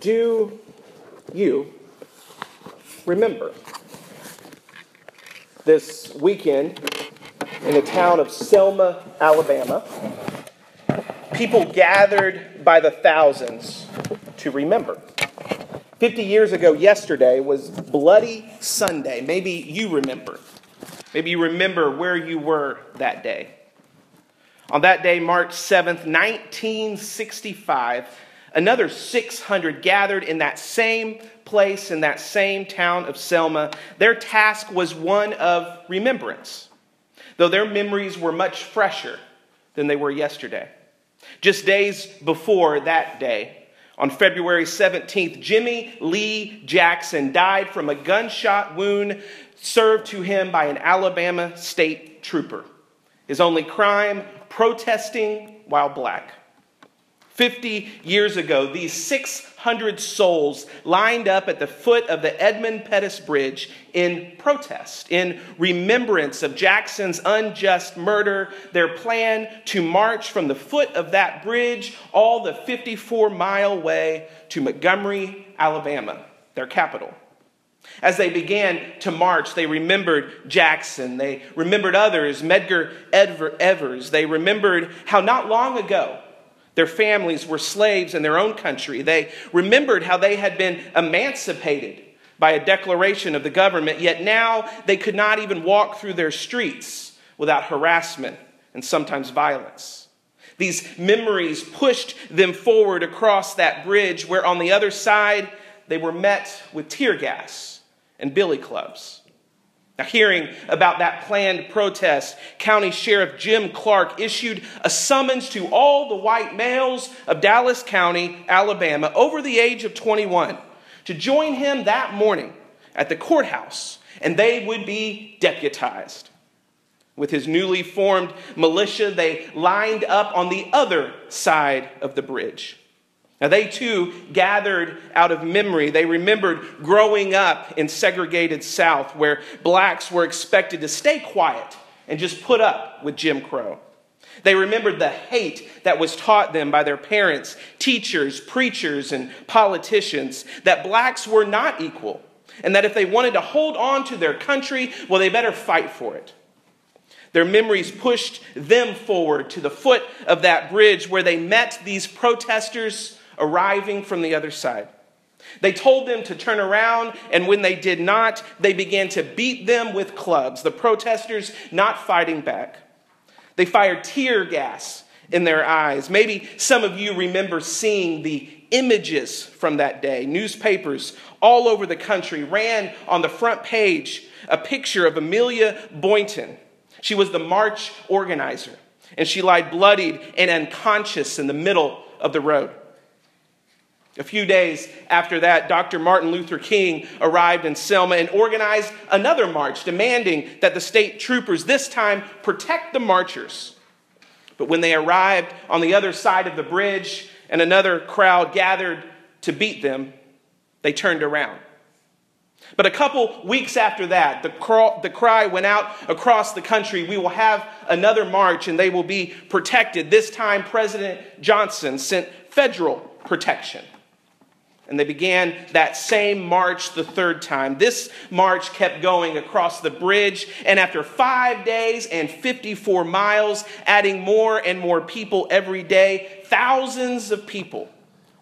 Do 0.00 0.58
you 1.34 1.74
remember? 3.04 3.52
This 5.66 6.14
weekend 6.14 6.78
in 7.66 7.74
the 7.74 7.82
town 7.82 8.18
of 8.18 8.30
Selma, 8.30 9.04
Alabama, 9.20 9.84
people 11.34 11.66
gathered 11.66 12.64
by 12.64 12.80
the 12.80 12.90
thousands 12.90 13.86
to 14.38 14.50
remember. 14.50 15.02
50 15.98 16.22
years 16.22 16.52
ago, 16.52 16.72
yesterday, 16.72 17.40
was 17.40 17.68
Bloody 17.68 18.50
Sunday. 18.58 19.20
Maybe 19.20 19.50
you 19.50 19.90
remember. 19.90 20.40
Maybe 21.12 21.28
you 21.28 21.42
remember 21.42 21.94
where 21.94 22.16
you 22.16 22.38
were 22.38 22.78
that 22.94 23.22
day. 23.22 23.50
On 24.70 24.80
that 24.80 25.02
day, 25.02 25.20
March 25.20 25.50
7th, 25.50 26.06
1965, 26.06 28.06
another 28.54 28.88
600 28.88 29.82
gathered 29.82 30.24
in 30.24 30.38
that 30.38 30.58
same 30.58 31.20
place, 31.44 31.90
in 31.90 32.00
that 32.00 32.20
same 32.20 32.64
town 32.66 33.04
of 33.04 33.16
Selma. 33.16 33.70
Their 33.98 34.14
task 34.14 34.72
was 34.72 34.94
one 34.94 35.32
of 35.34 35.78
remembrance, 35.88 36.68
though 37.36 37.48
their 37.48 37.66
memories 37.66 38.18
were 38.18 38.32
much 38.32 38.64
fresher 38.64 39.18
than 39.74 39.86
they 39.86 39.96
were 39.96 40.10
yesterday. 40.10 40.68
Just 41.40 41.66
days 41.66 42.06
before 42.24 42.80
that 42.80 43.20
day, 43.20 43.56
on 43.98 44.08
February 44.08 44.64
17th, 44.64 45.40
Jimmy 45.40 45.94
Lee 46.00 46.62
Jackson 46.64 47.32
died 47.32 47.68
from 47.68 47.90
a 47.90 47.94
gunshot 47.94 48.74
wound 48.74 49.22
served 49.56 50.06
to 50.06 50.22
him 50.22 50.50
by 50.50 50.66
an 50.66 50.78
Alabama 50.78 51.54
state 51.56 52.22
trooper. 52.22 52.64
His 53.26 53.40
only 53.40 53.62
crime, 53.62 54.24
protesting 54.48 55.60
while 55.66 55.90
black. 55.90 56.32
50 57.40 57.88
years 58.04 58.36
ago, 58.36 58.70
these 58.70 58.92
600 58.92 59.98
souls 59.98 60.66
lined 60.84 61.26
up 61.26 61.48
at 61.48 61.58
the 61.58 61.66
foot 61.66 62.06
of 62.08 62.20
the 62.20 62.38
Edmund 62.38 62.84
Pettus 62.84 63.18
Bridge 63.18 63.70
in 63.94 64.32
protest, 64.36 65.10
in 65.10 65.40
remembrance 65.56 66.42
of 66.42 66.54
Jackson's 66.54 67.18
unjust 67.24 67.96
murder, 67.96 68.50
their 68.72 68.94
plan 68.94 69.48
to 69.64 69.80
march 69.80 70.32
from 70.32 70.48
the 70.48 70.54
foot 70.54 70.92
of 70.92 71.12
that 71.12 71.42
bridge 71.42 71.96
all 72.12 72.42
the 72.42 72.52
54 72.52 73.30
mile 73.30 73.80
way 73.80 74.28
to 74.50 74.60
Montgomery, 74.60 75.46
Alabama, 75.58 76.22
their 76.54 76.66
capital. 76.66 77.10
As 78.02 78.18
they 78.18 78.28
began 78.28 78.82
to 79.00 79.10
march, 79.10 79.54
they 79.54 79.64
remembered 79.64 80.46
Jackson. 80.46 81.16
They 81.16 81.42
remembered 81.56 81.96
others, 81.96 82.42
Medgar 82.42 82.92
Evers. 83.14 84.10
They 84.10 84.26
remembered 84.26 84.90
how 85.06 85.22
not 85.22 85.48
long 85.48 85.78
ago, 85.78 86.20
their 86.74 86.86
families 86.86 87.46
were 87.46 87.58
slaves 87.58 88.14
in 88.14 88.22
their 88.22 88.38
own 88.38 88.54
country. 88.54 89.02
They 89.02 89.32
remembered 89.52 90.02
how 90.02 90.16
they 90.16 90.36
had 90.36 90.56
been 90.56 90.80
emancipated 90.94 92.02
by 92.38 92.52
a 92.52 92.64
declaration 92.64 93.34
of 93.34 93.42
the 93.42 93.50
government, 93.50 94.00
yet 94.00 94.22
now 94.22 94.68
they 94.86 94.96
could 94.96 95.14
not 95.14 95.38
even 95.38 95.62
walk 95.62 95.98
through 95.98 96.14
their 96.14 96.30
streets 96.30 97.18
without 97.36 97.64
harassment 97.64 98.36
and 98.72 98.84
sometimes 98.84 99.30
violence. 99.30 100.08
These 100.56 100.98
memories 100.98 101.64
pushed 101.64 102.14
them 102.30 102.52
forward 102.52 103.02
across 103.02 103.54
that 103.54 103.84
bridge 103.84 104.26
where 104.26 104.44
on 104.44 104.58
the 104.58 104.72
other 104.72 104.90
side 104.90 105.50
they 105.88 105.98
were 105.98 106.12
met 106.12 106.62
with 106.72 106.88
tear 106.88 107.16
gas 107.16 107.80
and 108.18 108.34
billy 108.34 108.58
clubs. 108.58 109.19
Now, 110.00 110.06
hearing 110.06 110.48
about 110.66 111.00
that 111.00 111.26
planned 111.26 111.68
protest, 111.68 112.34
County 112.58 112.90
Sheriff 112.90 113.38
Jim 113.38 113.68
Clark 113.68 114.18
issued 114.18 114.62
a 114.80 114.88
summons 114.88 115.50
to 115.50 115.66
all 115.66 116.08
the 116.08 116.14
white 116.14 116.56
males 116.56 117.10
of 117.26 117.42
Dallas 117.42 117.82
County, 117.82 118.42
Alabama, 118.48 119.12
over 119.14 119.42
the 119.42 119.58
age 119.58 119.84
of 119.84 119.92
21 119.92 120.56
to 121.04 121.12
join 121.12 121.52
him 121.52 121.84
that 121.84 122.14
morning 122.14 122.54
at 122.94 123.10
the 123.10 123.14
courthouse, 123.16 123.98
and 124.22 124.38
they 124.38 124.64
would 124.64 124.86
be 124.86 125.36
deputized. 125.38 126.30
With 127.14 127.30
his 127.30 127.46
newly 127.46 127.82
formed 127.82 128.32
militia, 128.56 129.10
they 129.10 129.50
lined 129.54 130.04
up 130.04 130.34
on 130.34 130.48
the 130.48 130.70
other 130.72 131.12
side 131.28 131.90
of 132.00 132.14
the 132.14 132.22
bridge. 132.22 132.79
Now, 133.40 133.48
they 133.48 133.68
too 133.68 134.12
gathered 134.32 134.98
out 135.14 135.32
of 135.32 135.42
memory. 135.42 135.90
They 135.90 136.04
remembered 136.04 136.60
growing 136.82 137.34
up 137.34 137.78
in 137.78 137.88
segregated 137.88 138.62
South 138.62 139.16
where 139.16 139.40
blacks 139.62 140.10
were 140.10 140.24
expected 140.24 140.82
to 140.82 140.88
stay 140.88 141.20
quiet 141.20 141.76
and 142.06 142.18
just 142.18 142.42
put 142.42 142.60
up 142.60 143.02
with 143.02 143.16
Jim 143.16 143.40
Crow. 143.40 143.78
They 144.42 144.54
remembered 144.54 144.98
the 144.98 145.08
hate 145.08 145.84
that 145.84 145.98
was 145.98 146.16
taught 146.16 146.52
them 146.52 146.70
by 146.70 146.82
their 146.82 146.96
parents, 146.96 147.56
teachers, 147.78 148.40
preachers, 148.40 149.12
and 149.12 149.30
politicians 149.46 150.44
that 150.64 150.82
blacks 150.82 151.26
were 151.26 151.44
not 151.44 151.80
equal, 151.80 152.22
and 152.62 152.74
that 152.74 152.84
if 152.84 152.94
they 152.94 153.04
wanted 153.04 153.34
to 153.34 153.40
hold 153.40 153.76
on 153.76 154.04
to 154.04 154.16
their 154.16 154.34
country, 154.34 154.92
well, 155.08 155.18
they 155.18 155.28
better 155.28 155.52
fight 155.52 155.90
for 155.90 156.14
it. 156.14 156.34
Their 157.32 157.44
memories 157.44 157.90
pushed 157.90 158.42
them 158.54 158.94
forward 158.94 159.50
to 159.50 159.60
the 159.60 159.70
foot 159.70 160.02
of 160.26 160.42
that 160.42 160.70
bridge 160.70 161.08
where 161.08 161.22
they 161.22 161.38
met 161.38 161.80
these 161.84 162.06
protesters 162.06 163.19
arriving 163.40 164.04
from 164.04 164.22
the 164.22 164.34
other 164.34 164.50
side. 164.50 164.88
They 165.60 165.72
told 165.72 166.06
them 166.06 166.22
to 166.24 166.34
turn 166.34 166.60
around, 166.60 167.14
and 167.32 167.48
when 167.48 167.62
they 167.62 167.74
did 167.74 168.00
not, 168.00 168.42
they 168.60 168.72
began 168.72 169.08
to 169.10 169.22
beat 169.22 169.66
them 169.66 169.94
with 169.94 170.14
clubs, 170.14 170.62
the 170.62 170.70
protesters 170.70 171.52
not 171.72 172.06
fighting 172.06 172.42
back. 172.42 172.76
They 173.56 173.64
fired 173.64 174.04
tear 174.04 174.44
gas 174.44 175.04
in 175.30 175.44
their 175.44 175.64
eyes. 175.64 176.10
Maybe 176.10 176.48
some 176.56 176.84
of 176.84 176.98
you 176.98 177.14
remember 177.14 177.60
seeing 177.60 178.22
the 178.22 178.48
images 178.70 179.42
from 179.42 179.78
that 179.78 180.02
day. 180.02 180.26
Newspapers 180.26 181.16
all 181.42 181.68
over 181.68 181.86
the 181.86 181.96
country 181.96 182.44
ran 182.44 182.94
on 183.08 183.22
the 183.22 183.28
front 183.28 183.62
page 183.62 184.26
a 184.48 184.58
picture 184.58 185.06
of 185.06 185.16
Amelia 185.16 185.78
Boynton. 185.92 186.56
She 187.00 187.14
was 187.14 187.30
the 187.30 187.38
march 187.38 187.92
organizer, 188.08 188.78
and 189.16 189.26
she 189.26 189.42
lied 189.42 189.70
bloodied 189.70 190.20
and 190.36 190.50
unconscious 190.50 191.38
in 191.38 191.46
the 191.46 191.54
middle 191.54 192.02
of 192.20 192.32
the 192.32 192.40
road. 192.40 192.70
A 194.18 194.24
few 194.24 194.44
days 194.44 194.88
after 195.08 195.40
that, 195.40 195.68
Dr. 195.68 195.98
Martin 195.98 196.32
Luther 196.32 196.58
King 196.58 197.06
arrived 197.20 197.64
in 197.64 197.76
Selma 197.76 198.16
and 198.16 198.28
organized 198.30 198.92
another 199.10 199.46
march, 199.46 199.84
demanding 199.84 200.48
that 200.60 200.74
the 200.74 200.80
state 200.80 201.20
troopers 201.20 201.64
this 201.64 201.88
time 201.88 202.24
protect 202.42 202.92
the 202.92 203.00
marchers. 203.00 203.76
But 204.58 204.68
when 204.68 204.80
they 204.80 204.94
arrived 204.94 205.54
on 205.68 205.80
the 205.80 205.94
other 205.94 206.12
side 206.12 206.46
of 206.46 206.56
the 206.56 206.62
bridge 206.62 207.30
and 207.48 207.62
another 207.62 208.00
crowd 208.00 208.52
gathered 208.52 209.04
to 209.42 209.52
beat 209.52 209.80
them, 209.80 210.12
they 210.82 210.92
turned 210.92 211.22
around. 211.22 211.58
But 212.76 212.86
a 212.86 212.90
couple 212.90 213.40
weeks 213.44 213.76
after 213.76 214.08
that, 214.08 214.42
the, 214.42 214.50
cry, 214.50 214.98
the 215.02 215.10
cry 215.10 215.46
went 215.46 215.66
out 215.66 215.90
across 216.08 216.52
the 216.52 216.62
country 216.62 217.04
we 217.04 217.16
will 217.16 217.30
have 217.30 217.66
another 217.88 218.24
march 218.24 218.68
and 218.68 218.78
they 218.78 218.90
will 218.90 219.02
be 219.02 219.34
protected. 219.48 220.10
This 220.10 220.30
time, 220.30 220.62
President 220.64 221.20
Johnson 221.40 221.98
sent 221.98 222.28
federal 222.50 222.96
protection. 223.24 223.84
And 224.90 224.98
they 224.98 225.04
began 225.04 225.54
that 225.72 225.96
same 225.96 226.44
march 226.44 226.94
the 226.94 227.04
third 227.04 227.42
time. 227.42 227.78
This 227.78 228.10
march 228.28 228.72
kept 228.72 229.00
going 229.00 229.38
across 229.38 229.80
the 229.80 229.90
bridge, 229.90 230.48
and 230.66 230.80
after 230.80 231.04
five 231.04 231.64
days 231.64 232.06
and 232.06 232.28
54 232.28 233.04
miles, 233.04 233.64
adding 233.86 234.20
more 234.20 234.58
and 234.58 234.80
more 234.80 235.00
people 235.00 235.46
every 235.48 235.84
day, 235.84 236.42
thousands 236.46 237.30
of 237.30 237.46
people, 237.46 237.88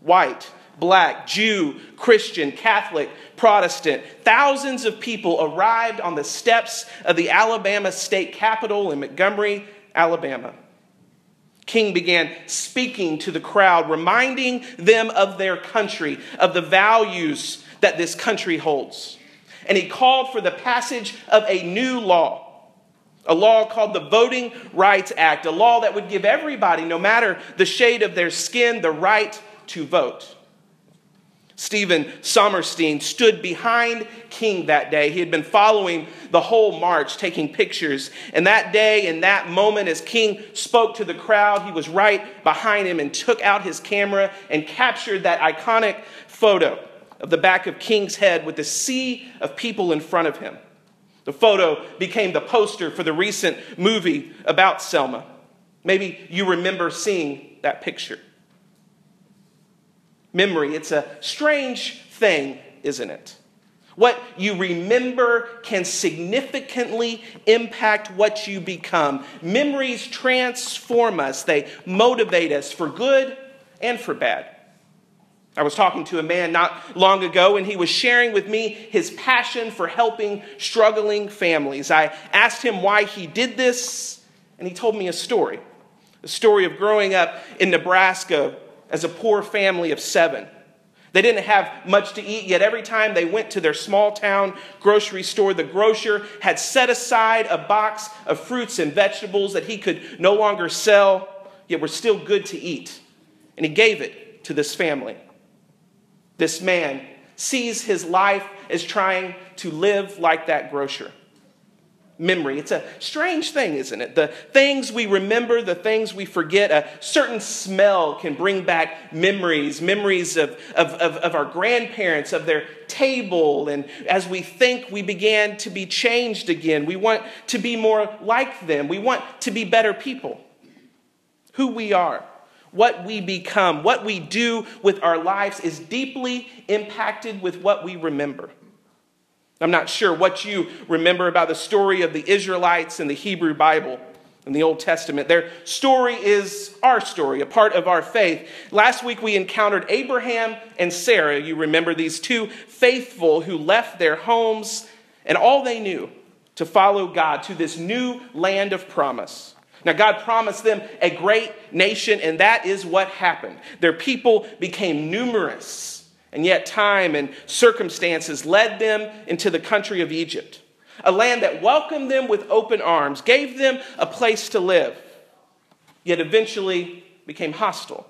white, 0.00 0.50
black, 0.80 1.26
Jew, 1.26 1.78
Christian, 1.96 2.52
Catholic, 2.52 3.10
Protestant, 3.36 4.02
thousands 4.22 4.86
of 4.86 5.00
people 5.00 5.42
arrived 5.42 6.00
on 6.00 6.14
the 6.14 6.24
steps 6.24 6.86
of 7.04 7.16
the 7.16 7.28
Alabama 7.28 7.92
state 7.92 8.32
capitol 8.32 8.90
in 8.90 9.00
Montgomery, 9.00 9.66
Alabama. 9.94 10.54
King 11.68 11.92
began 11.92 12.32
speaking 12.46 13.18
to 13.20 13.30
the 13.30 13.40
crowd, 13.40 13.90
reminding 13.90 14.64
them 14.78 15.10
of 15.10 15.36
their 15.36 15.56
country, 15.56 16.18
of 16.40 16.54
the 16.54 16.62
values 16.62 17.62
that 17.80 17.98
this 17.98 18.14
country 18.14 18.56
holds. 18.56 19.18
And 19.66 19.76
he 19.76 19.86
called 19.86 20.32
for 20.32 20.40
the 20.40 20.50
passage 20.50 21.14
of 21.28 21.44
a 21.46 21.62
new 21.62 22.00
law, 22.00 22.64
a 23.26 23.34
law 23.34 23.66
called 23.68 23.92
the 23.92 24.08
Voting 24.08 24.50
Rights 24.72 25.12
Act, 25.16 25.44
a 25.44 25.50
law 25.50 25.82
that 25.82 25.94
would 25.94 26.08
give 26.08 26.24
everybody, 26.24 26.86
no 26.86 26.98
matter 26.98 27.38
the 27.58 27.66
shade 27.66 28.02
of 28.02 28.14
their 28.14 28.30
skin, 28.30 28.80
the 28.80 28.90
right 28.90 29.40
to 29.68 29.84
vote. 29.84 30.37
Stephen 31.58 32.06
Somerstein 32.22 33.00
stood 33.00 33.42
behind 33.42 34.06
King 34.30 34.66
that 34.66 34.92
day. 34.92 35.10
He 35.10 35.18
had 35.18 35.28
been 35.28 35.42
following 35.42 36.06
the 36.30 36.40
whole 36.40 36.78
march, 36.78 37.16
taking 37.16 37.52
pictures. 37.52 38.12
And 38.32 38.46
that 38.46 38.72
day, 38.72 39.08
in 39.08 39.22
that 39.22 39.50
moment, 39.50 39.88
as 39.88 40.00
King 40.00 40.40
spoke 40.54 40.94
to 40.94 41.04
the 41.04 41.14
crowd, 41.14 41.62
he 41.62 41.72
was 41.72 41.88
right 41.88 42.44
behind 42.44 42.86
him 42.86 43.00
and 43.00 43.12
took 43.12 43.42
out 43.42 43.64
his 43.64 43.80
camera 43.80 44.32
and 44.48 44.68
captured 44.68 45.24
that 45.24 45.40
iconic 45.40 46.00
photo 46.28 46.78
of 47.18 47.28
the 47.28 47.36
back 47.36 47.66
of 47.66 47.80
King's 47.80 48.14
head 48.14 48.46
with 48.46 48.54
the 48.54 48.62
sea 48.62 49.28
of 49.40 49.56
people 49.56 49.90
in 49.90 49.98
front 49.98 50.28
of 50.28 50.36
him. 50.36 50.56
The 51.24 51.32
photo 51.32 51.84
became 51.98 52.32
the 52.32 52.40
poster 52.40 52.88
for 52.88 53.02
the 53.02 53.12
recent 53.12 53.56
movie 53.76 54.30
about 54.44 54.80
Selma. 54.80 55.24
Maybe 55.82 56.24
you 56.30 56.50
remember 56.50 56.88
seeing 56.92 57.56
that 57.62 57.82
picture. 57.82 58.20
Memory, 60.32 60.74
it's 60.74 60.92
a 60.92 61.06
strange 61.20 62.02
thing, 62.10 62.58
isn't 62.82 63.10
it? 63.10 63.36
What 63.96 64.16
you 64.36 64.54
remember 64.54 65.48
can 65.62 65.84
significantly 65.84 67.24
impact 67.46 68.12
what 68.12 68.46
you 68.46 68.60
become. 68.60 69.24
Memories 69.42 70.06
transform 70.06 71.18
us, 71.18 71.42
they 71.42 71.68
motivate 71.84 72.52
us 72.52 72.70
for 72.70 72.88
good 72.88 73.36
and 73.80 73.98
for 73.98 74.14
bad. 74.14 74.54
I 75.56 75.62
was 75.62 75.74
talking 75.74 76.04
to 76.04 76.20
a 76.20 76.22
man 76.22 76.52
not 76.52 76.96
long 76.96 77.24
ago, 77.24 77.56
and 77.56 77.66
he 77.66 77.76
was 77.76 77.88
sharing 77.88 78.32
with 78.32 78.48
me 78.48 78.68
his 78.68 79.10
passion 79.10 79.72
for 79.72 79.88
helping 79.88 80.42
struggling 80.58 81.28
families. 81.28 81.90
I 81.90 82.14
asked 82.32 82.62
him 82.62 82.82
why 82.82 83.02
he 83.02 83.26
did 83.26 83.56
this, 83.56 84.24
and 84.60 84.68
he 84.68 84.74
told 84.74 84.94
me 84.94 85.08
a 85.08 85.12
story 85.12 85.58
a 86.22 86.28
story 86.28 86.64
of 86.64 86.76
growing 86.76 87.14
up 87.14 87.42
in 87.60 87.70
Nebraska 87.70 88.56
as 88.90 89.04
a 89.04 89.08
poor 89.08 89.42
family 89.42 89.90
of 89.90 90.00
seven. 90.00 90.46
They 91.12 91.22
didn't 91.22 91.44
have 91.44 91.86
much 91.86 92.12
to 92.14 92.22
eat, 92.22 92.44
yet 92.44 92.60
every 92.60 92.82
time 92.82 93.14
they 93.14 93.24
went 93.24 93.50
to 93.52 93.60
their 93.60 93.74
small 93.74 94.12
town 94.12 94.56
grocery 94.80 95.22
store, 95.22 95.54
the 95.54 95.64
grocer 95.64 96.26
had 96.40 96.58
set 96.58 96.90
aside 96.90 97.46
a 97.46 97.58
box 97.58 98.08
of 98.26 98.38
fruits 98.38 98.78
and 98.78 98.92
vegetables 98.92 99.54
that 99.54 99.64
he 99.64 99.78
could 99.78 100.20
no 100.20 100.34
longer 100.34 100.68
sell, 100.68 101.28
yet 101.66 101.80
were 101.80 101.88
still 101.88 102.18
good 102.18 102.44
to 102.46 102.58
eat. 102.58 103.00
And 103.56 103.64
he 103.64 103.72
gave 103.72 104.02
it 104.02 104.44
to 104.44 104.54
this 104.54 104.74
family. 104.74 105.16
This 106.36 106.60
man 106.60 107.04
sees 107.36 107.82
his 107.82 108.04
life 108.04 108.46
as 108.68 108.84
trying 108.84 109.34
to 109.56 109.70
live 109.70 110.18
like 110.18 110.46
that 110.46 110.70
grocer 110.70 111.10
memory. 112.18 112.58
It's 112.58 112.72
a 112.72 112.82
strange 112.98 113.52
thing, 113.52 113.74
isn't 113.74 114.00
it? 114.00 114.14
The 114.14 114.28
things 114.28 114.90
we 114.90 115.06
remember, 115.06 115.62
the 115.62 115.74
things 115.74 116.12
we 116.12 116.24
forget, 116.24 116.70
a 116.70 116.88
certain 117.00 117.40
smell 117.40 118.16
can 118.16 118.34
bring 118.34 118.64
back 118.64 119.12
memories, 119.12 119.80
memories 119.80 120.36
of, 120.36 120.50
of, 120.74 120.88
of, 120.94 121.16
of, 121.16 121.34
our 121.34 121.44
grandparents, 121.44 122.32
of 122.32 122.44
their 122.44 122.64
table. 122.88 123.68
And 123.68 123.88
as 124.08 124.28
we 124.28 124.42
think, 124.42 124.90
we 124.90 125.02
began 125.02 125.56
to 125.58 125.70
be 125.70 125.86
changed 125.86 126.50
again. 126.50 126.86
We 126.86 126.96
want 126.96 127.22
to 127.48 127.58
be 127.58 127.76
more 127.76 128.12
like 128.20 128.66
them, 128.66 128.88
we 128.88 128.98
want 128.98 129.22
to 129.42 129.50
be 129.50 129.64
better 129.64 129.94
people. 129.94 130.40
Who 131.54 131.68
we 131.68 131.92
are. 131.92 132.24
What 132.70 133.04
we 133.04 133.20
become, 133.20 133.82
what 133.82 134.04
we 134.04 134.20
do 134.20 134.66
with 134.82 135.02
our 135.02 135.22
lives 135.22 135.58
is 135.60 135.78
deeply 135.78 136.48
impacted 136.68 137.40
with 137.40 137.62
what 137.62 137.82
we 137.82 137.96
remember. 137.96 138.50
I'm 139.60 139.70
not 139.70 139.88
sure 139.88 140.14
what 140.14 140.44
you 140.44 140.68
remember 140.86 141.26
about 141.26 141.48
the 141.48 141.54
story 141.54 142.02
of 142.02 142.12
the 142.12 142.28
Israelites 142.30 143.00
in 143.00 143.08
the 143.08 143.14
Hebrew 143.14 143.54
Bible 143.54 143.98
in 144.46 144.52
the 144.52 144.62
Old 144.62 144.80
Testament. 144.80 145.28
Their 145.28 145.50
story 145.64 146.14
is 146.14 146.76
our 146.82 147.00
story, 147.00 147.40
a 147.40 147.46
part 147.46 147.74
of 147.74 147.86
our 147.86 148.00
faith. 148.00 148.48
Last 148.70 149.04
week 149.04 149.20
we 149.20 149.36
encountered 149.36 149.84
Abraham 149.88 150.56
and 150.78 150.92
Sarah. 150.92 151.38
You 151.38 151.56
remember 151.56 151.94
these 151.94 152.20
two 152.20 152.46
faithful 152.46 153.42
who 153.42 153.58
left 153.58 153.98
their 153.98 154.16
homes 154.16 154.88
and 155.26 155.36
all 155.36 155.64
they 155.64 155.80
knew 155.80 156.08
to 156.54 156.64
follow 156.64 157.08
God 157.08 157.42
to 157.44 157.54
this 157.54 157.76
new 157.76 158.20
land 158.32 158.72
of 158.72 158.88
promise. 158.88 159.54
Now, 159.84 159.92
God 159.92 160.24
promised 160.24 160.64
them 160.64 160.82
a 161.00 161.10
great 161.10 161.52
nation, 161.72 162.20
and 162.20 162.40
that 162.40 162.66
is 162.66 162.84
what 162.84 163.08
happened. 163.08 163.58
Their 163.80 163.92
people 163.92 164.46
became 164.58 165.08
numerous 165.08 165.97
and 166.32 166.44
yet, 166.44 166.66
time 166.66 167.14
and 167.14 167.30
circumstances 167.46 168.44
led 168.44 168.78
them 168.78 169.10
into 169.26 169.50
the 169.50 169.58
country 169.58 170.00
of 170.00 170.12
Egypt, 170.12 170.60
a 171.04 171.12
land 171.12 171.42
that 171.42 171.62
welcomed 171.62 172.10
them 172.10 172.28
with 172.28 172.48
open 172.50 172.80
arms, 172.82 173.20
gave 173.20 173.58
them 173.58 173.80
a 173.98 174.06
place 174.06 174.50
to 174.50 174.60
live, 174.60 174.96
yet 176.04 176.20
eventually 176.20 177.04
became 177.26 177.52
hostile. 177.52 178.06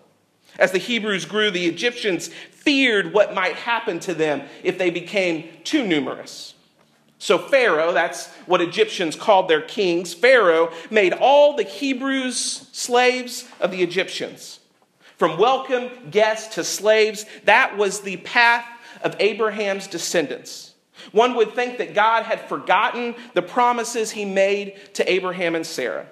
As 0.58 0.72
the 0.72 0.78
Hebrews 0.78 1.24
grew, 1.24 1.50
the 1.50 1.66
Egyptians 1.66 2.28
feared 2.28 3.12
what 3.12 3.34
might 3.34 3.54
happen 3.54 4.00
to 4.00 4.14
them 4.14 4.42
if 4.64 4.78
they 4.78 4.90
became 4.90 5.48
too 5.62 5.86
numerous. 5.86 6.54
So, 7.18 7.38
Pharaoh, 7.38 7.92
that's 7.92 8.28
what 8.46 8.60
Egyptians 8.60 9.16
called 9.16 9.48
their 9.48 9.60
kings, 9.60 10.14
Pharaoh 10.14 10.72
made 10.90 11.12
all 11.12 11.56
the 11.56 11.64
Hebrews 11.64 12.68
slaves 12.72 13.48
of 13.60 13.70
the 13.70 13.82
Egyptians. 13.82 14.60
From 15.18 15.36
welcome 15.36 15.90
guests 16.12 16.54
to 16.54 16.62
slaves, 16.62 17.26
that 17.44 17.76
was 17.76 18.02
the 18.02 18.18
path 18.18 18.64
of 19.02 19.16
Abraham's 19.18 19.88
descendants. 19.88 20.74
One 21.10 21.34
would 21.34 21.56
think 21.56 21.78
that 21.78 21.92
God 21.92 22.22
had 22.22 22.40
forgotten 22.42 23.16
the 23.34 23.42
promises 23.42 24.12
he 24.12 24.24
made 24.24 24.94
to 24.94 25.10
Abraham 25.10 25.56
and 25.56 25.66
Sarah. 25.66 26.06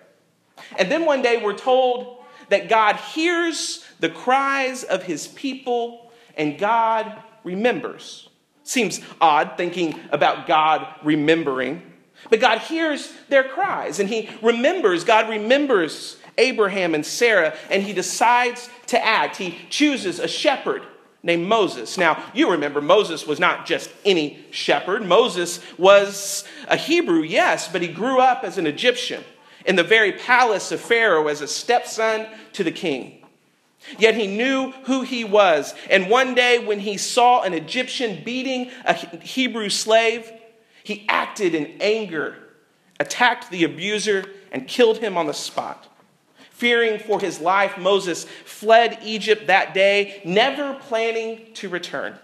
And 0.76 0.90
then 0.90 1.06
one 1.06 1.22
day 1.22 1.40
we're 1.40 1.56
told 1.56 2.24
that 2.48 2.68
God 2.68 2.96
hears 2.96 3.84
the 4.00 4.08
cries 4.08 4.82
of 4.82 5.04
his 5.04 5.28
people 5.28 6.10
and 6.36 6.58
God 6.58 7.22
remembers. 7.44 8.28
Seems 8.64 9.00
odd 9.20 9.52
thinking 9.56 10.00
about 10.10 10.48
God 10.48 10.84
remembering, 11.04 11.80
but 12.28 12.40
God 12.40 12.58
hears 12.58 13.12
their 13.28 13.44
cries 13.44 14.00
and 14.00 14.08
he 14.08 14.30
remembers. 14.42 15.04
God 15.04 15.28
remembers 15.28 16.16
Abraham 16.38 16.94
and 16.94 17.04
Sarah, 17.04 17.56
and 17.70 17.82
he 17.82 17.92
decides 17.92 18.68
to 18.86 19.04
act. 19.04 19.36
He 19.36 19.58
chooses 19.70 20.18
a 20.18 20.28
shepherd 20.28 20.82
named 21.22 21.46
Moses. 21.46 21.98
Now, 21.98 22.22
you 22.34 22.50
remember 22.50 22.80
Moses 22.80 23.26
was 23.26 23.40
not 23.40 23.66
just 23.66 23.90
any 24.04 24.44
shepherd. 24.50 25.04
Moses 25.04 25.60
was 25.76 26.44
a 26.68 26.76
Hebrew, 26.76 27.22
yes, 27.22 27.68
but 27.68 27.82
he 27.82 27.88
grew 27.88 28.20
up 28.20 28.44
as 28.44 28.58
an 28.58 28.66
Egyptian 28.66 29.24
in 29.64 29.76
the 29.76 29.82
very 29.82 30.12
palace 30.12 30.70
of 30.70 30.80
Pharaoh 30.80 31.26
as 31.26 31.40
a 31.40 31.48
stepson 31.48 32.26
to 32.52 32.62
the 32.62 32.70
king. 32.70 33.24
Yet 33.98 34.14
he 34.14 34.26
knew 34.26 34.72
who 34.84 35.02
he 35.02 35.24
was. 35.24 35.74
And 35.90 36.08
one 36.08 36.34
day, 36.34 36.58
when 36.58 36.80
he 36.80 36.96
saw 36.96 37.42
an 37.42 37.54
Egyptian 37.54 38.22
beating 38.24 38.70
a 38.84 38.94
Hebrew 38.94 39.68
slave, 39.68 40.30
he 40.82 41.04
acted 41.08 41.54
in 41.54 41.76
anger, 41.80 42.36
attacked 42.98 43.50
the 43.50 43.64
abuser, 43.64 44.24
and 44.52 44.68
killed 44.68 44.98
him 44.98 45.16
on 45.16 45.26
the 45.26 45.34
spot. 45.34 45.88
Fearing 46.56 46.98
for 46.98 47.20
his 47.20 47.38
life, 47.38 47.76
Moses 47.76 48.24
fled 48.46 49.00
Egypt 49.02 49.48
that 49.48 49.74
day, 49.74 50.22
never 50.24 50.72
planning 50.72 51.52
to 51.52 51.68
return. 51.68 52.18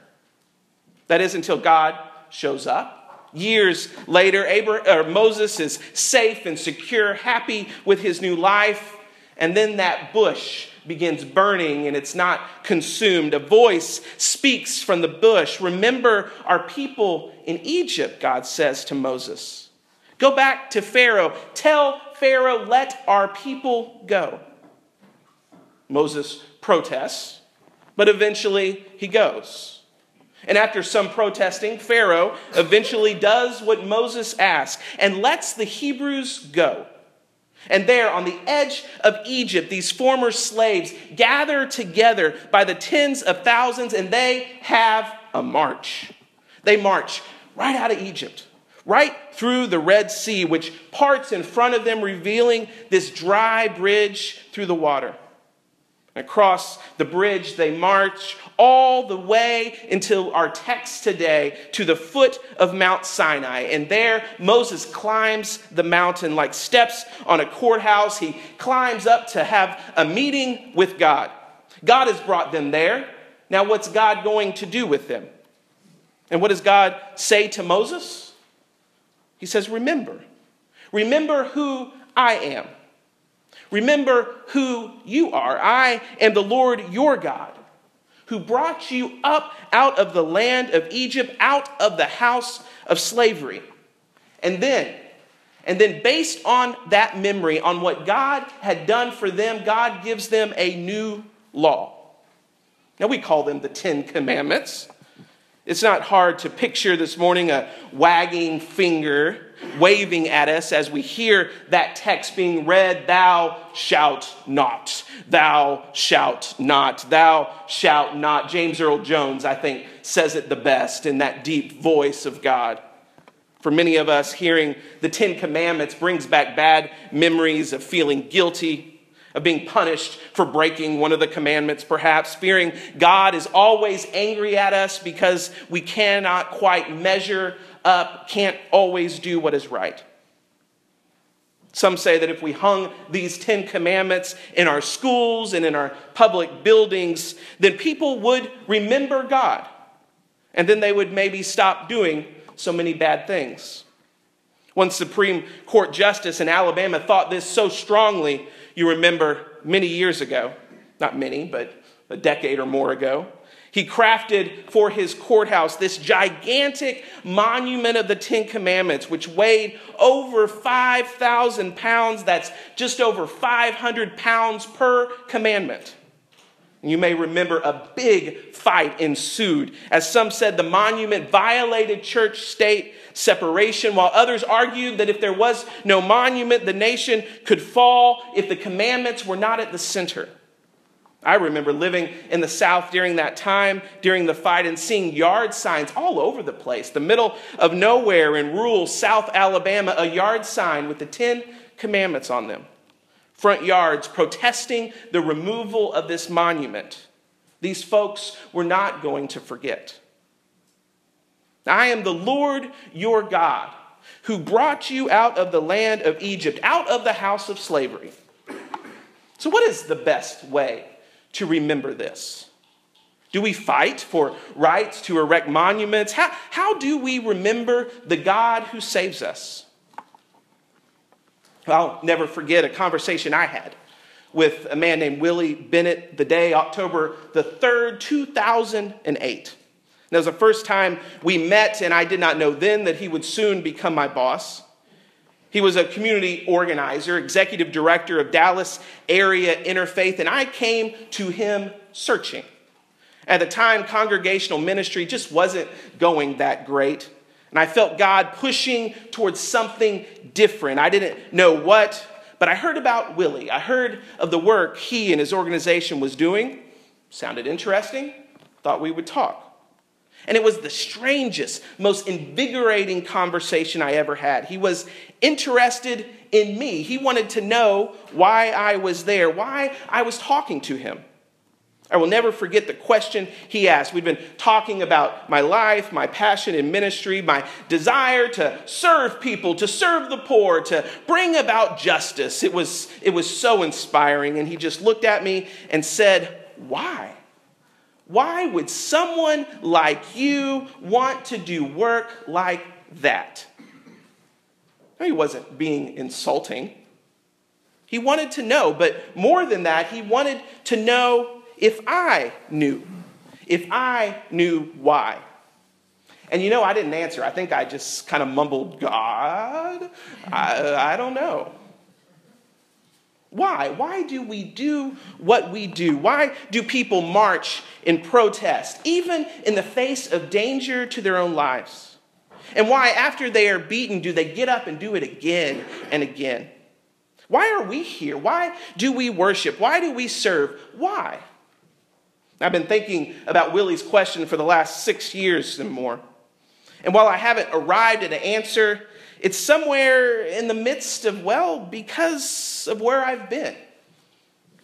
That 1.08 1.20
is 1.20 1.34
until 1.34 1.58
God 1.58 1.99
shows 2.31 2.67
up. 2.67 3.29
Years 3.34 3.88
later, 4.08 4.46
Abraham, 4.46 5.12
Moses 5.12 5.61
is 5.61 5.79
safe 5.93 6.46
and 6.46 6.58
secure, 6.58 7.12
happy 7.12 7.69
with 7.84 8.01
his 8.01 8.22
new 8.22 8.34
life, 8.34 8.96
and 9.36 9.55
then 9.55 9.77
that 9.77 10.15
bush 10.15 10.69
begins 10.86 11.27
burning 11.27 11.86
and 11.86 11.94
it's 11.94 12.15
not 12.15 12.41
consumed. 12.62 13.34
A 13.34 13.39
voice 13.39 14.01
speaks 14.17 14.82
from 14.82 15.03
the 15.03 15.08
bush. 15.08 15.60
Remember 15.60 16.31
our 16.46 16.67
people 16.67 17.34
in 17.44 17.58
Egypt, 17.58 18.19
God 18.19 18.46
says 18.46 18.82
to 18.86 18.94
Moses. 18.94 19.69
Go 20.17 20.34
back 20.34 20.70
to 20.70 20.81
Pharaoh. 20.81 21.36
Tell 21.53 22.01
Pharaoh, 22.22 22.64
let 22.64 23.02
our 23.08 23.26
people 23.26 24.00
go. 24.06 24.38
Moses 25.88 26.41
protests, 26.60 27.41
but 27.96 28.08
eventually 28.08 28.86
he 28.96 29.08
goes. 29.08 29.81
And 30.46 30.56
after 30.56 30.84
some 30.84 31.10
protesting, 31.10 31.81
Pharaoh 31.81 32.36
eventually 32.55 33.12
does 33.12 33.60
what 33.60 33.84
Moses 33.84 34.38
asked 34.38 34.79
and 35.00 35.19
lets 35.19 35.55
the 35.55 35.64
Hebrews 35.64 36.46
go. 36.52 36.86
And 37.69 37.88
there, 37.88 38.08
on 38.08 38.24
the 38.24 38.38
edge 38.46 38.84
of 39.00 39.17
Egypt, 39.26 39.69
these 39.69 39.91
former 39.91 40.31
slaves 40.31 40.94
gather 41.17 41.67
together 41.67 42.36
by 42.52 42.62
the 42.62 42.76
tens 42.76 43.22
of 43.22 43.43
thousands 43.43 43.94
and 43.94 44.12
they 44.12 44.44
have 44.60 45.12
a 45.34 45.43
march. 45.43 46.12
They 46.62 46.76
march 46.76 47.20
right 47.56 47.74
out 47.74 47.91
of 47.91 47.98
Egypt 47.98 48.46
right 48.84 49.15
through 49.32 49.69
the 49.69 49.79
Red 49.79 50.10
Sea, 50.10 50.44
which 50.44 50.72
parts 50.91 51.32
in 51.32 51.43
front 51.43 51.74
of 51.74 51.84
them, 51.84 52.01
revealing 52.01 52.69
this 52.91 53.10
dry 53.10 53.69
bridge 53.69 54.41
through 54.53 54.67
the 54.67 54.74
water. 54.74 55.15
Across 56.15 56.79
the 56.98 57.06
bridge, 57.06 57.56
they 57.56 57.74
march 57.74 58.36
all 58.58 59.06
the 59.06 59.17
way 59.17 59.79
until 59.91 60.34
our 60.34 60.51
text 60.51 61.05
today 61.05 61.58
to 61.72 61.86
the 61.86 61.96
foot 61.96 62.39
of 62.58 62.74
Mount 62.74 63.06
Sinai. 63.06 63.60
And 63.60 63.89
there, 63.89 64.22
Moses 64.39 64.84
climbs 64.84 65.56
the 65.70 65.82
mountain 65.82 66.36
like 66.36 66.53
steps 66.53 67.06
on 67.24 67.41
a 67.41 67.46
courthouse. 67.46 68.19
He 68.19 68.36
climbs 68.58 69.06
up 69.06 69.29
to 69.29 69.43
have 69.43 69.81
a 69.96 70.05
meeting 70.05 70.74
with 70.74 70.98
God. 70.98 71.31
God 71.82 72.08
has 72.08 72.20
brought 72.20 72.53
them 72.53 72.72
there. 72.72 73.08
Now, 73.48 73.65
what's 73.65 73.89
God 73.89 74.22
going 74.22 74.53
to 74.55 74.67
do 74.67 74.86
with 74.86 75.08
them? 75.08 75.27
And 76.31 76.43
what 76.43 76.48
does 76.48 76.60
God 76.60 76.94
say 77.15 77.48
to 77.48 77.62
Moses? 77.62 78.31
He 79.43 79.46
says, 79.46 79.69
Remember. 79.69 80.20
Remember 80.93 81.43
who 81.43 81.91
I 82.17 82.34
am. 82.34 82.65
Remember 83.72 84.37
who 84.51 84.93
you 85.05 85.32
are. 85.32 85.58
I 85.58 86.01
am 86.20 86.32
the 86.32 86.44
Lord 86.44 86.93
your 86.93 87.17
God, 87.17 87.51
who 88.27 88.39
brought 88.39 88.93
you 88.93 89.19
up 89.25 89.53
out 89.72 89.99
of 89.99 90.15
the 90.15 90.22
land 90.22 90.70
of 90.70 90.87
Egypt, 90.93 91.34
out 91.41 91.69
of 91.82 91.96
the 91.96 92.05
house 92.05 92.63
of 92.87 93.01
slavery. 93.01 93.65
And 94.44 94.63
then, 94.63 94.94
and 95.65 95.81
then 95.81 96.05
based 96.05 96.46
on 96.46 96.77
that 96.91 97.19
memory, 97.19 97.58
on 97.58 97.81
what 97.81 98.06
God 98.06 98.44
had 98.61 98.87
done 98.87 99.11
for 99.11 99.29
them, 99.29 99.65
God 99.65 100.05
gives 100.05 100.29
them 100.29 100.55
a 100.56 100.77
new 100.77 101.25
law. 101.53 102.13
Now, 103.01 103.08
we 103.08 103.19
call 103.19 103.43
them 103.43 103.58
the 103.58 103.69
Ten 103.69 104.05
Commandments. 104.05 104.87
It's 105.65 105.83
not 105.83 106.03
hard 106.03 106.41
to 106.41 106.51
picture 106.51 106.97
this 106.97 107.17
morning 107.17 107.53
a 107.53 107.71
wagging 107.93 108.59
finger 108.59 109.47
waving 109.79 110.29
at 110.29 110.49
us 110.49 110.73
as 110.73 110.91
we 110.91 111.03
hear 111.03 111.53
that 111.69 111.95
text 111.95 112.35
being 112.35 112.67
read 112.67 113.07
Thou 113.07 113.69
shalt 113.73 114.35
not, 114.45 115.05
thou 115.29 115.85
shalt 115.93 116.57
not, 116.59 117.09
thou 117.09 117.53
shalt 117.69 118.17
not. 118.17 118.51
James 118.51 118.81
Earl 118.81 118.99
Jones, 119.05 119.45
I 119.45 119.55
think, 119.55 119.87
says 120.03 120.35
it 120.35 120.49
the 120.49 120.57
best 120.57 121.07
in 121.07 121.19
that 121.19 121.45
deep 121.45 121.81
voice 121.81 122.27
of 122.27 122.43
God. 122.43 122.83
For 123.61 123.71
many 123.71 123.95
of 123.97 124.09
us, 124.09 124.33
hearing 124.33 124.75
the 125.01 125.09
Ten 125.09 125.39
Commandments 125.39 125.95
brings 125.95 126.27
back 126.27 126.57
bad 126.57 126.91
memories 127.13 127.73
of 127.73 127.85
feeling 127.85 128.29
guilty 128.29 128.92
of 129.34 129.43
being 129.43 129.67
punished 129.67 130.19
for 130.34 130.44
breaking 130.44 130.98
one 130.98 131.12
of 131.12 131.20
the 131.20 131.27
commandments, 131.27 131.84
perhaps, 131.84 132.34
fearing 132.34 132.72
God 132.98 133.34
is 133.34 133.46
always 133.46 134.06
angry 134.12 134.56
at 134.56 134.72
us 134.72 134.98
because 134.98 135.51
we 135.70 135.81
cannot 135.81 136.51
quite 136.51 136.94
measure 136.94 137.56
up, 137.84 138.29
can't 138.29 138.56
always 138.70 139.19
do 139.19 139.41
what 139.41 139.55
is 139.55 139.69
right. 139.69 140.03
Some 141.72 141.96
say 141.96 142.19
that 142.19 142.29
if 142.29 142.43
we 142.43 142.53
hung 142.53 142.93
these 143.10 143.39
Ten 143.39 143.67
Commandments 143.67 144.36
in 144.55 144.69
our 144.69 144.82
schools 144.82 145.55
and 145.55 145.65
in 145.65 145.74
our 145.74 145.91
public 146.12 146.62
buildings, 146.62 147.34
then 147.58 147.79
people 147.79 148.20
would 148.20 148.51
remember 148.69 149.22
God. 149.22 149.67
And 150.53 150.69
then 150.69 150.81
they 150.81 150.93
would 150.93 151.12
maybe 151.12 151.43
stop 151.43 151.89
doing 151.89 152.27
so 152.56 152.72
many 152.72 152.93
bad 152.93 153.27
things. 153.27 153.84
One 154.74 154.91
Supreme 154.91 155.44
Court 155.65 155.94
justice 155.94 156.41
in 156.41 156.48
Alabama 156.48 157.01
thought 157.01 157.31
this 157.31 157.48
so 157.48 157.70
strongly 157.70 158.46
you 158.74 158.88
remember 158.88 159.58
many 159.64 159.86
years 159.86 160.20
ago, 160.20 160.55
not 161.00 161.19
many, 161.19 161.46
but 161.46 161.72
a 162.10 162.17
decade 162.17 162.58
or 162.58 162.67
more 162.67 162.93
ago, 162.93 163.26
he 163.72 163.86
crafted 163.86 164.70
for 164.70 164.91
his 164.91 165.14
courthouse 165.14 165.76
this 165.76 165.96
gigantic 165.96 167.05
monument 167.24 167.96
of 167.96 168.06
the 168.06 168.14
Ten 168.14 168.46
Commandments, 168.46 169.08
which 169.08 169.26
weighed 169.26 169.81
over 169.98 170.46
5,000 170.46 171.74
pounds. 171.74 172.22
That's 172.22 172.50
just 172.76 173.00
over 173.00 173.26
500 173.26 174.19
pounds 174.19 174.67
per 174.67 175.06
commandment. 175.26 175.96
You 176.84 176.98
may 176.98 177.15
remember 177.15 177.60
a 177.60 177.89
big 177.94 178.55
fight 178.55 179.01
ensued. 179.01 179.72
As 179.91 180.10
some 180.10 180.32
said, 180.32 180.56
the 180.56 180.65
monument 180.65 181.31
violated 181.31 182.03
church 182.03 182.41
state 182.41 182.94
separation, 183.15 183.94
while 183.94 184.10
others 184.12 184.43
argued 184.43 184.98
that 184.98 185.08
if 185.08 185.20
there 185.20 185.32
was 185.32 185.65
no 185.84 186.01
monument, 186.01 186.67
the 186.67 186.72
nation 186.72 187.22
could 187.44 187.62
fall 187.62 188.24
if 188.34 188.48
the 188.48 188.56
commandments 188.56 189.24
were 189.24 189.36
not 189.36 189.60
at 189.60 189.70
the 189.70 189.79
center. 189.79 190.29
I 191.22 191.36
remember 191.36 191.72
living 191.72 192.08
in 192.31 192.41
the 192.41 192.48
South 192.48 192.91
during 192.91 193.15
that 193.17 193.36
time, 193.36 193.81
during 194.01 194.27
the 194.27 194.34
fight, 194.34 194.67
and 194.67 194.77
seeing 194.77 195.15
yard 195.15 195.55
signs 195.55 195.93
all 195.94 196.19
over 196.19 196.43
the 196.43 196.53
place. 196.53 196.91
The 196.91 196.98
middle 196.98 197.36
of 197.60 197.72
nowhere 197.72 198.36
in 198.36 198.56
rural 198.56 198.89
South 198.89 199.31
Alabama, 199.32 199.94
a 199.96 200.06
yard 200.06 200.44
sign 200.44 200.89
with 200.89 200.98
the 200.98 201.06
Ten 201.06 201.44
Commandments 201.77 202.29
on 202.29 202.48
them. 202.48 202.65
Front 203.43 203.65
yards 203.65 204.06
protesting 204.06 204.93
the 205.11 205.20
removal 205.20 205.93
of 205.93 206.06
this 206.06 206.31
monument. 206.31 207.08
These 207.61 207.82
folks 207.82 208.37
were 208.53 208.63
not 208.63 209.03
going 209.03 209.27
to 209.27 209.41
forget. 209.41 209.99
I 211.67 211.87
am 211.87 212.05
the 212.05 212.15
Lord 212.15 212.70
your 212.94 213.20
God 213.20 213.75
who 214.22 214.39
brought 214.39 214.91
you 214.91 215.11
out 215.11 215.39
of 215.39 215.51
the 215.51 215.61
land 215.61 216.03
of 216.03 216.22
Egypt, 216.22 216.61
out 216.63 216.87
of 216.87 217.03
the 217.03 217.15
house 217.15 217.49
of 217.49 217.58
slavery. 217.58 218.13
So, 219.39 219.51
what 219.51 219.69
is 219.69 219.82
the 219.82 219.96
best 219.96 220.44
way 220.44 220.84
to 221.32 221.44
remember 221.44 221.94
this? 221.94 222.49
Do 223.32 223.43
we 223.43 223.53
fight 223.53 224.01
for 224.01 224.37
rights 224.55 225.03
to 225.03 225.19
erect 225.19 225.49
monuments? 225.49 226.13
How, 226.13 226.31
how 226.51 226.79
do 226.79 226.96
we 226.96 227.19
remember 227.19 227.91
the 228.06 228.17
God 228.17 228.63
who 228.69 228.81
saves 228.81 229.20
us? 229.20 229.67
I'll 231.67 232.01
never 232.03 232.27
forget 232.27 232.65
a 232.65 232.69
conversation 232.69 233.35
I 233.35 233.47
had 233.47 233.75
with 234.33 234.67
a 234.71 234.77
man 234.77 234.99
named 234.99 235.21
Willie 235.21 235.55
Bennett 235.55 236.17
the 236.17 236.25
day, 236.25 236.55
October 236.55 237.17
the 237.35 237.45
3rd, 237.45 238.01
2008. 238.01 239.57
That 240.11 240.19
was 240.19 240.27
the 240.27 240.33
first 240.33 240.67
time 240.67 240.99
we 241.23 241.39
met, 241.39 241.81
and 241.81 241.95
I 241.95 242.05
did 242.05 242.21
not 242.21 242.39
know 242.39 242.53
then 242.53 242.85
that 242.85 242.97
he 242.97 243.09
would 243.09 243.25
soon 243.25 243.63
become 243.63 243.95
my 243.95 244.09
boss. 244.09 244.63
He 245.51 245.61
was 245.61 245.77
a 245.77 245.85
community 245.85 246.45
organizer, 246.49 247.19
executive 247.19 247.73
director 247.73 248.19
of 248.19 248.31
Dallas 248.31 248.81
Area 249.09 249.55
Interfaith, 249.63 250.19
and 250.19 250.29
I 250.29 250.47
came 250.47 250.95
to 251.13 251.29
him 251.29 251.71
searching. 251.93 252.45
At 253.27 253.41
the 253.41 253.47
time, 253.47 253.85
congregational 253.85 254.59
ministry 254.59 255.07
just 255.07 255.31
wasn't 255.31 255.69
going 255.99 256.39
that 256.39 256.67
great. 256.67 257.09
And 257.53 257.59
I 257.59 257.67
felt 257.67 257.99
God 257.99 258.32
pushing 258.32 258.94
towards 259.11 259.39
something 259.39 260.06
different. 260.32 260.81
I 260.81 260.89
didn't 260.89 261.35
know 261.35 261.53
what, 261.53 262.05
but 262.39 262.49
I 262.49 262.55
heard 262.55 262.79
about 262.79 263.15
Willie. 263.15 263.51
I 263.51 263.61
heard 263.61 264.01
of 264.19 264.31
the 264.31 264.39
work 264.39 264.79
he 264.79 265.13
and 265.13 265.21
his 265.21 265.35
organization 265.35 266.01
was 266.01 266.17
doing. 266.17 266.61
Sounded 267.11 267.47
interesting. 267.47 268.15
Thought 268.63 268.81
we 268.81 268.91
would 268.91 269.06
talk. 269.06 269.51
And 270.27 270.35
it 270.35 270.43
was 270.43 270.61
the 270.61 270.71
strangest, 270.71 271.63
most 271.79 272.09
invigorating 272.09 273.05
conversation 273.05 273.82
I 273.82 273.93
ever 273.93 274.15
had. 274.15 274.47
He 274.47 274.56
was 274.56 274.87
interested 275.21 276.06
in 276.31 276.59
me. 276.59 276.82
He 276.82 276.97
wanted 276.97 277.29
to 277.31 277.43
know 277.43 277.97
why 278.13 278.51
I 278.51 278.77
was 278.77 279.05
there, 279.05 279.29
why 279.29 279.77
I 279.91 280.03
was 280.03 280.17
talking 280.17 280.63
to 280.63 280.77
him. 280.77 281.05
I 281.93 281.99
will 281.99 282.06
never 282.06 282.32
forget 282.32 282.67
the 282.67 282.72
question 282.72 283.29
he 283.49 283.69
asked. 283.69 283.93
We'd 283.93 284.03
been 284.03 284.19
talking 284.39 284.81
about 284.81 285.29
my 285.29 285.43
life, 285.43 285.93
my 285.93 286.06
passion 286.06 286.55
in 286.55 286.70
ministry, 286.70 287.20
my 287.20 287.46
desire 287.69 288.29
to 288.29 288.58
serve 288.65 289.20
people, 289.20 289.55
to 289.56 289.69
serve 289.69 290.08
the 290.08 290.17
poor, 290.17 290.63
to 290.63 290.89
bring 291.06 291.37
about 291.37 291.79
justice. 291.79 292.43
It 292.43 292.55
was, 292.55 292.91
it 293.03 293.11
was 293.11 293.29
so 293.29 293.63
inspiring. 293.63 294.39
And 294.39 294.49
he 294.49 294.56
just 294.56 294.81
looked 294.81 295.05
at 295.05 295.22
me 295.22 295.49
and 295.69 295.84
said, 295.84 296.46
Why? 296.56 297.13
Why 298.06 298.46
would 298.46 298.70
someone 298.70 299.46
like 299.61 300.17
you 300.17 300.69
want 300.81 301.27
to 301.27 301.39
do 301.39 301.63
work 301.63 302.25
like 302.27 302.65
that? 303.03 303.46
No, 304.99 305.05
he 305.05 305.13
wasn't 305.13 305.58
being 305.58 305.99
insulting. 305.99 306.72
He 307.84 307.99
wanted 307.99 308.31
to 308.32 308.43
know, 308.43 308.72
but 308.72 309.15
more 309.15 309.44
than 309.44 309.65
that, 309.65 309.89
he 309.89 310.01
wanted 310.01 310.41
to 310.65 310.77
know 310.77 311.42
if 311.56 311.81
I 311.87 312.32
knew, 312.51 312.82
if 313.47 313.67
I 313.71 314.23
knew 314.31 314.73
why. 314.77 315.19
And 316.31 316.41
you 316.43 316.49
know, 316.49 316.63
I 316.63 316.73
didn't 316.73 316.94
answer. 316.94 317.23
I 317.23 317.31
think 317.31 317.53
I 317.53 317.65
just 317.65 318.06
kind 318.06 318.23
of 318.23 318.29
mumbled, 318.29 318.81
God, 318.81 319.91
I, 320.32 320.75
I 320.75 320.97
don't 320.97 321.15
know. 321.15 321.53
Why? 323.29 323.71
Why 323.71 324.03
do 324.03 324.23
we 324.23 324.44
do 324.44 324.97
what 325.19 325.51
we 325.51 325.67
do? 325.67 325.97
Why 325.97 326.35
do 326.51 326.63
people 326.63 327.01
march 327.01 327.63
in 327.82 328.03
protest, 328.03 328.81
even 328.85 329.27
in 329.47 329.55
the 329.55 329.63
face 329.63 330.13
of 330.13 330.29
danger 330.29 330.85
to 330.87 331.01
their 331.01 331.17
own 331.17 331.35
lives? 331.35 331.97
And 332.55 332.69
why, 332.69 332.91
after 332.91 333.31
they 333.31 333.49
are 333.49 333.59
beaten, 333.59 334.01
do 334.01 334.13
they 334.13 334.35
get 334.35 334.51
up 334.51 334.67
and 334.67 334.79
do 334.79 334.94
it 334.94 335.03
again 335.03 335.65
and 335.91 336.03
again? 336.03 336.49
Why 337.29 337.51
are 337.53 337.63
we 337.63 337.82
here? 337.82 338.19
Why 338.19 338.55
do 338.77 338.93
we 338.93 339.09
worship? 339.09 339.59
Why 339.59 339.81
do 339.81 339.93
we 339.94 340.09
serve? 340.09 340.61
Why? 340.77 341.19
I've 342.43 342.53
been 342.53 342.67
thinking 342.67 343.15
about 343.27 343.53
Willie's 343.53 343.82
question 343.82 344.27
for 344.27 344.37
the 344.37 344.44
last 344.44 344.84
six 344.84 345.15
years 345.15 345.58
and 345.58 345.70
more. 345.70 346.01
And 346.84 346.93
while 346.93 347.06
I 347.06 347.17
haven't 347.17 347.49
arrived 347.53 348.03
at 348.03 348.13
an 348.13 348.22
answer, 348.22 348.82
it's 349.20 349.39
somewhere 349.39 350.27
in 350.27 350.49
the 350.49 350.55
midst 350.55 351.05
of, 351.05 351.22
well, 351.22 351.61
because 351.61 352.67
of 352.70 352.81
where 352.81 353.05
I've 353.05 353.31
been, 353.31 353.55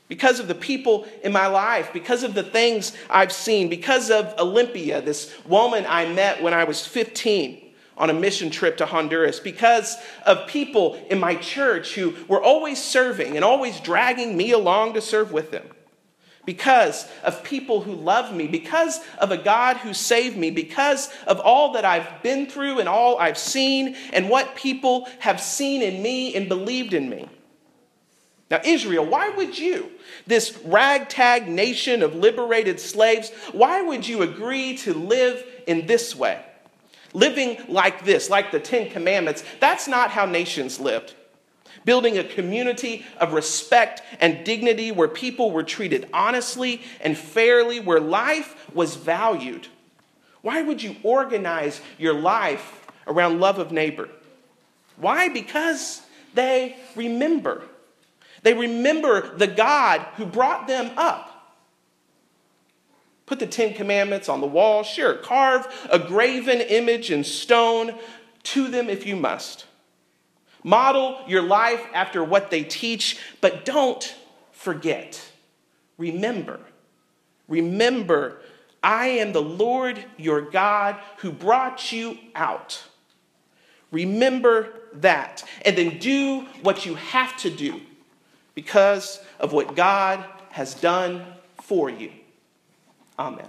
because 0.08 0.40
of 0.40 0.48
the 0.48 0.54
people 0.54 1.06
in 1.22 1.32
my 1.32 1.46
life, 1.46 1.92
because 1.92 2.24
of 2.24 2.34
the 2.34 2.42
things 2.42 2.92
I've 3.08 3.32
seen, 3.32 3.68
because 3.68 4.10
of 4.10 4.34
Olympia, 4.38 5.00
this 5.00 5.32
woman 5.46 5.86
I 5.88 6.12
met 6.12 6.42
when 6.42 6.54
I 6.54 6.64
was 6.64 6.84
15 6.84 7.66
on 7.96 8.10
a 8.10 8.14
mission 8.14 8.50
trip 8.50 8.76
to 8.78 8.86
Honduras, 8.86 9.38
because 9.38 9.96
of 10.24 10.46
people 10.48 10.94
in 11.10 11.18
my 11.20 11.34
church 11.36 11.94
who 11.94 12.14
were 12.26 12.42
always 12.42 12.82
serving 12.82 13.36
and 13.36 13.44
always 13.44 13.78
dragging 13.80 14.36
me 14.36 14.52
along 14.52 14.94
to 14.94 15.00
serve 15.00 15.32
with 15.32 15.50
them 15.50 15.68
because 16.48 17.06
of 17.24 17.44
people 17.44 17.82
who 17.82 17.92
love 17.94 18.34
me, 18.34 18.46
because 18.46 19.00
of 19.18 19.30
a 19.30 19.36
God 19.36 19.76
who 19.76 19.92
saved 19.92 20.34
me, 20.34 20.50
because 20.50 21.10
of 21.26 21.38
all 21.40 21.74
that 21.74 21.84
I've 21.84 22.22
been 22.22 22.46
through 22.46 22.78
and 22.78 22.88
all 22.88 23.18
I've 23.18 23.36
seen, 23.36 23.94
and 24.14 24.30
what 24.30 24.56
people 24.56 25.06
have 25.18 25.42
seen 25.42 25.82
in 25.82 26.02
me 26.02 26.34
and 26.34 26.48
believed 26.48 26.94
in 26.94 27.10
me. 27.10 27.28
Now, 28.50 28.62
Israel, 28.64 29.04
why 29.04 29.28
would 29.28 29.58
you, 29.58 29.90
this 30.26 30.58
ragtag 30.64 31.48
nation 31.48 32.02
of 32.02 32.14
liberated 32.14 32.80
slaves, 32.80 33.30
why 33.52 33.82
would 33.82 34.08
you 34.08 34.22
agree 34.22 34.78
to 34.78 34.94
live 34.94 35.44
in 35.66 35.86
this 35.86 36.16
way? 36.16 36.42
Living 37.12 37.58
like 37.68 38.06
this, 38.06 38.30
like 38.30 38.52
the 38.52 38.60
Ten 38.60 38.88
Commandments, 38.88 39.44
that's 39.60 39.86
not 39.86 40.12
how 40.12 40.24
nations 40.24 40.80
lived. 40.80 41.14
Building 41.84 42.18
a 42.18 42.24
community 42.24 43.04
of 43.18 43.32
respect 43.32 44.02
and 44.20 44.44
dignity 44.44 44.92
where 44.92 45.08
people 45.08 45.50
were 45.50 45.62
treated 45.62 46.08
honestly 46.12 46.82
and 47.00 47.16
fairly, 47.16 47.80
where 47.80 48.00
life 48.00 48.54
was 48.74 48.96
valued. 48.96 49.68
Why 50.42 50.62
would 50.62 50.82
you 50.82 50.96
organize 51.02 51.80
your 51.98 52.14
life 52.14 52.86
around 53.06 53.40
love 53.40 53.58
of 53.58 53.72
neighbor? 53.72 54.08
Why? 54.96 55.28
Because 55.28 56.02
they 56.34 56.76
remember. 56.94 57.64
They 58.42 58.54
remember 58.54 59.36
the 59.36 59.46
God 59.46 60.00
who 60.16 60.26
brought 60.26 60.66
them 60.66 60.90
up. 60.96 61.56
Put 63.26 63.40
the 63.40 63.46
Ten 63.46 63.74
Commandments 63.74 64.28
on 64.28 64.40
the 64.40 64.46
wall, 64.46 64.82
sure. 64.82 65.14
Carve 65.14 65.66
a 65.90 65.98
graven 65.98 66.60
image 66.60 67.10
in 67.10 67.24
stone 67.24 67.94
to 68.44 68.68
them 68.68 68.88
if 68.88 69.06
you 69.06 69.16
must. 69.16 69.66
Model 70.64 71.18
your 71.26 71.42
life 71.42 71.84
after 71.94 72.22
what 72.22 72.50
they 72.50 72.64
teach, 72.64 73.18
but 73.40 73.64
don't 73.64 74.14
forget. 74.52 75.22
Remember. 75.96 76.60
Remember, 77.48 78.40
I 78.82 79.06
am 79.06 79.32
the 79.32 79.42
Lord 79.42 80.02
your 80.16 80.40
God 80.40 80.96
who 81.18 81.32
brought 81.32 81.92
you 81.92 82.18
out. 82.34 82.82
Remember 83.90 84.68
that. 84.94 85.44
And 85.64 85.76
then 85.76 85.98
do 85.98 86.40
what 86.62 86.84
you 86.86 86.94
have 86.96 87.36
to 87.38 87.50
do 87.50 87.80
because 88.54 89.20
of 89.38 89.52
what 89.52 89.76
God 89.76 90.24
has 90.50 90.74
done 90.74 91.24
for 91.62 91.88
you. 91.88 92.10
Amen. 93.18 93.48